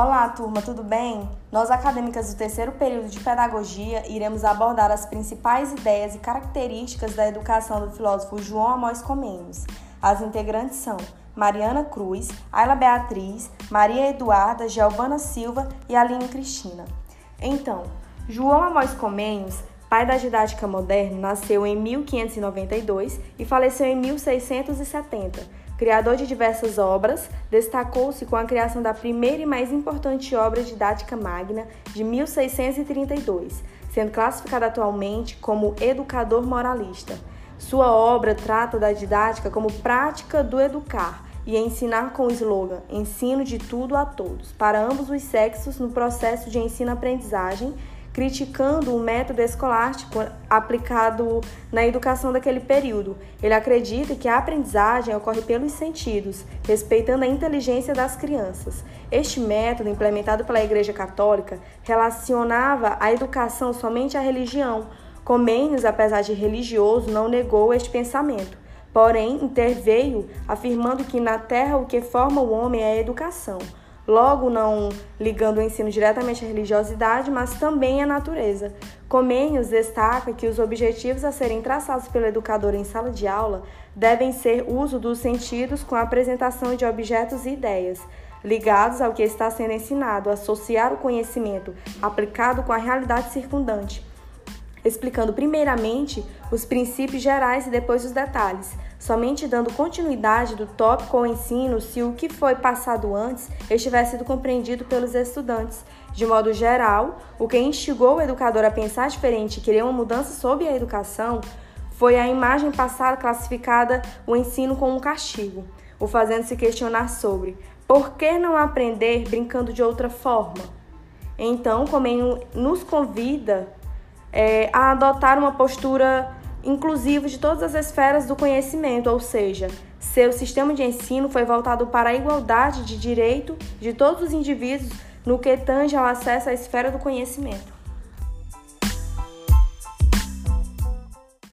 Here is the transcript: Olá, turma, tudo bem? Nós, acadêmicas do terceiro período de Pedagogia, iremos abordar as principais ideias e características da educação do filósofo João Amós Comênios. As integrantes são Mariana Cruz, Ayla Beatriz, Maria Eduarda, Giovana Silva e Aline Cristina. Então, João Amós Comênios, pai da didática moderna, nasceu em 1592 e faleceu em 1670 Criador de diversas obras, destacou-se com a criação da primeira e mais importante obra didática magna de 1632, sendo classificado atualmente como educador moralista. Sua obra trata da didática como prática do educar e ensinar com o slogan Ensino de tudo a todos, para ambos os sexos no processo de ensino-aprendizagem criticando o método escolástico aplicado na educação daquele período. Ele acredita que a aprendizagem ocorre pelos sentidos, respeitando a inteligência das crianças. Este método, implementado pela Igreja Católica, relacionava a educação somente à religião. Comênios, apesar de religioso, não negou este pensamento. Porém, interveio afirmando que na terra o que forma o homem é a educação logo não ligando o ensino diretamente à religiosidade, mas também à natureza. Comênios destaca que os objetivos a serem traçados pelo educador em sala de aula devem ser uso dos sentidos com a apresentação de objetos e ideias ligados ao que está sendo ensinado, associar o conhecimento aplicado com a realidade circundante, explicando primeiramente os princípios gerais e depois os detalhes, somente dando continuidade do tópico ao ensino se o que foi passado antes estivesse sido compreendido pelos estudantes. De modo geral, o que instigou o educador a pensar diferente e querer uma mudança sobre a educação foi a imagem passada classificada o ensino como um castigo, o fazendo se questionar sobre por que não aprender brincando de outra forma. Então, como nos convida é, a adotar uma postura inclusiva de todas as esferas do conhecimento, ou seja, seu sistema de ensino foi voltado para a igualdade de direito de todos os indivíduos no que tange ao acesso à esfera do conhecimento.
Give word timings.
Olá, 0.00 0.28
turma, 0.28 0.62
tudo 0.62 0.84
bem? 0.84 1.28
Nós, 1.50 1.72
acadêmicas 1.72 2.32
do 2.32 2.38
terceiro 2.38 2.70
período 2.70 3.08
de 3.08 3.18
Pedagogia, 3.18 4.08
iremos 4.08 4.44
abordar 4.44 4.92
as 4.92 5.04
principais 5.04 5.72
ideias 5.72 6.14
e 6.14 6.20
características 6.20 7.16
da 7.16 7.26
educação 7.26 7.80
do 7.80 7.90
filósofo 7.90 8.40
João 8.40 8.74
Amós 8.74 9.02
Comênios. 9.02 9.66
As 10.00 10.20
integrantes 10.22 10.76
são 10.76 10.96
Mariana 11.34 11.82
Cruz, 11.82 12.28
Ayla 12.52 12.76
Beatriz, 12.76 13.50
Maria 13.68 14.10
Eduarda, 14.10 14.68
Giovana 14.68 15.18
Silva 15.18 15.68
e 15.88 15.96
Aline 15.96 16.28
Cristina. 16.28 16.84
Então, 17.42 17.82
João 18.28 18.62
Amós 18.62 18.94
Comênios, 18.94 19.64
pai 19.90 20.06
da 20.06 20.16
didática 20.16 20.68
moderna, 20.68 21.18
nasceu 21.18 21.66
em 21.66 21.74
1592 21.74 23.18
e 23.36 23.44
faleceu 23.44 23.86
em 23.88 23.96
1670 23.96 25.67
Criador 25.78 26.16
de 26.16 26.26
diversas 26.26 26.76
obras, 26.76 27.30
destacou-se 27.48 28.26
com 28.26 28.34
a 28.34 28.44
criação 28.44 28.82
da 28.82 28.92
primeira 28.92 29.44
e 29.44 29.46
mais 29.46 29.70
importante 29.70 30.34
obra 30.34 30.60
didática 30.64 31.16
magna 31.16 31.68
de 31.94 32.02
1632, 32.02 33.62
sendo 33.92 34.10
classificado 34.10 34.64
atualmente 34.64 35.36
como 35.36 35.76
educador 35.80 36.44
moralista. 36.44 37.16
Sua 37.56 37.92
obra 37.92 38.34
trata 38.34 38.76
da 38.76 38.92
didática 38.92 39.50
como 39.50 39.72
prática 39.72 40.42
do 40.42 40.60
educar 40.60 41.24
e 41.46 41.56
ensinar 41.56 42.12
com 42.12 42.26
o 42.26 42.30
slogan 42.32 42.82
Ensino 42.90 43.44
de 43.44 43.58
tudo 43.58 43.96
a 43.96 44.04
todos, 44.04 44.50
para 44.50 44.80
ambos 44.80 45.08
os 45.08 45.22
sexos 45.22 45.78
no 45.78 45.90
processo 45.90 46.50
de 46.50 46.58
ensino-aprendizagem 46.58 47.72
criticando 48.18 48.96
o 48.96 48.98
método 48.98 49.40
escolástico 49.40 50.18
aplicado 50.50 51.40
na 51.70 51.86
educação 51.86 52.32
daquele 52.32 52.58
período. 52.58 53.16
Ele 53.40 53.54
acredita 53.54 54.16
que 54.16 54.26
a 54.26 54.38
aprendizagem 54.38 55.14
ocorre 55.14 55.40
pelos 55.40 55.70
sentidos, 55.70 56.44
respeitando 56.66 57.22
a 57.22 57.28
inteligência 57.28 57.94
das 57.94 58.16
crianças. 58.16 58.82
Este 59.08 59.38
método, 59.38 59.88
implementado 59.88 60.44
pela 60.44 60.60
Igreja 60.60 60.92
Católica, 60.92 61.60
relacionava 61.84 62.96
a 62.98 63.12
educação 63.12 63.72
somente 63.72 64.16
à 64.16 64.20
religião. 64.20 64.88
Comênios, 65.24 65.84
apesar 65.84 66.22
de 66.22 66.32
religioso, 66.32 67.08
não 67.12 67.28
negou 67.28 67.72
este 67.72 67.88
pensamento. 67.88 68.58
Porém, 68.92 69.44
interveio 69.44 70.28
afirmando 70.48 71.04
que 71.04 71.20
na 71.20 71.38
terra 71.38 71.76
o 71.76 71.86
que 71.86 72.00
forma 72.00 72.40
o 72.40 72.50
homem 72.50 72.82
é 72.82 72.94
a 72.94 73.00
educação 73.00 73.58
logo 74.08 74.48
não 74.48 74.88
ligando 75.20 75.58
o 75.58 75.62
ensino 75.62 75.90
diretamente 75.90 76.42
à 76.42 76.48
religiosidade, 76.48 77.30
mas 77.30 77.60
também 77.60 78.02
à 78.02 78.06
natureza. 78.06 78.72
Comênios 79.06 79.68
destaca 79.68 80.32
que 80.32 80.46
os 80.46 80.58
objetivos 80.58 81.24
a 81.24 81.30
serem 81.30 81.60
traçados 81.60 82.08
pelo 82.08 82.24
educador 82.24 82.74
em 82.74 82.84
sala 82.84 83.10
de 83.10 83.28
aula 83.28 83.62
devem 83.94 84.32
ser 84.32 84.64
uso 84.66 84.98
dos 84.98 85.18
sentidos 85.18 85.84
com 85.84 85.94
a 85.94 86.00
apresentação 86.00 86.74
de 86.74 86.86
objetos 86.86 87.44
e 87.44 87.50
ideias 87.50 88.00
ligados 88.42 89.00
ao 89.00 89.12
que 89.12 89.22
está 89.22 89.50
sendo 89.50 89.72
ensinado, 89.72 90.30
associar 90.30 90.92
o 90.92 90.98
conhecimento 90.98 91.74
aplicado 92.00 92.62
com 92.62 92.72
a 92.72 92.76
realidade 92.76 93.30
circundante, 93.32 94.04
explicando 94.84 95.32
primeiramente 95.32 96.24
os 96.50 96.64
princípios 96.64 97.22
gerais 97.22 97.66
e 97.66 97.70
depois 97.70 98.04
os 98.04 98.12
detalhes, 98.12 98.72
somente 98.98 99.46
dando 99.46 99.72
continuidade 99.72 100.54
do 100.54 100.66
tópico 100.66 101.16
ao 101.16 101.26
ensino 101.26 101.80
se 101.80 102.02
o 102.02 102.12
que 102.12 102.28
foi 102.28 102.54
passado 102.54 103.14
antes 103.14 103.48
estivesse 103.70 104.12
sido 104.12 104.24
compreendido 104.24 104.84
pelos 104.84 105.14
estudantes. 105.14 105.84
De 106.12 106.26
modo 106.26 106.52
geral, 106.52 107.18
o 107.38 107.46
que 107.46 107.58
instigou 107.58 108.16
o 108.16 108.20
educador 108.20 108.64
a 108.64 108.70
pensar 108.70 109.08
diferente 109.08 109.58
e 109.58 109.60
querer 109.60 109.84
uma 109.84 109.92
mudança 109.92 110.32
sobre 110.32 110.66
a 110.66 110.74
educação 110.74 111.40
foi 111.92 112.18
a 112.18 112.28
imagem 112.28 112.70
passada 112.70 113.16
classificada 113.16 114.02
o 114.26 114.36
ensino 114.36 114.76
como 114.76 114.96
um 114.96 115.00
castigo, 115.00 115.64
o 115.98 116.06
fazendo 116.06 116.44
se 116.44 116.56
questionar 116.56 117.08
sobre 117.08 117.56
por 117.86 118.10
que 118.12 118.38
não 118.38 118.56
aprender 118.56 119.28
brincando 119.28 119.72
de 119.72 119.82
outra 119.82 120.08
forma. 120.08 120.62
Então, 121.38 121.86
como 121.86 122.06
nos 122.54 122.82
convida 122.82 123.68
é, 124.32 124.68
a 124.72 124.92
adotar 124.92 125.38
uma 125.38 125.52
postura 125.52 126.30
inclusiva 126.64 127.28
de 127.28 127.38
todas 127.38 127.62
as 127.62 127.86
esferas 127.86 128.26
do 128.26 128.36
conhecimento, 128.36 129.08
ou 129.08 129.20
seja, 129.20 129.68
seu 129.98 130.32
sistema 130.32 130.74
de 130.74 130.82
ensino 130.82 131.28
foi 131.28 131.44
voltado 131.44 131.86
para 131.86 132.10
a 132.10 132.14
igualdade 132.14 132.84
de 132.84 132.96
direito 132.96 133.56
de 133.80 133.92
todos 133.92 134.22
os 134.22 134.32
indivíduos 134.32 134.90
no 135.24 135.38
que 135.38 135.56
tange 135.56 135.96
ao 135.96 136.04
acesso 136.04 136.48
à 136.48 136.52
esfera 136.52 136.90
do 136.90 136.98
conhecimento. 136.98 137.77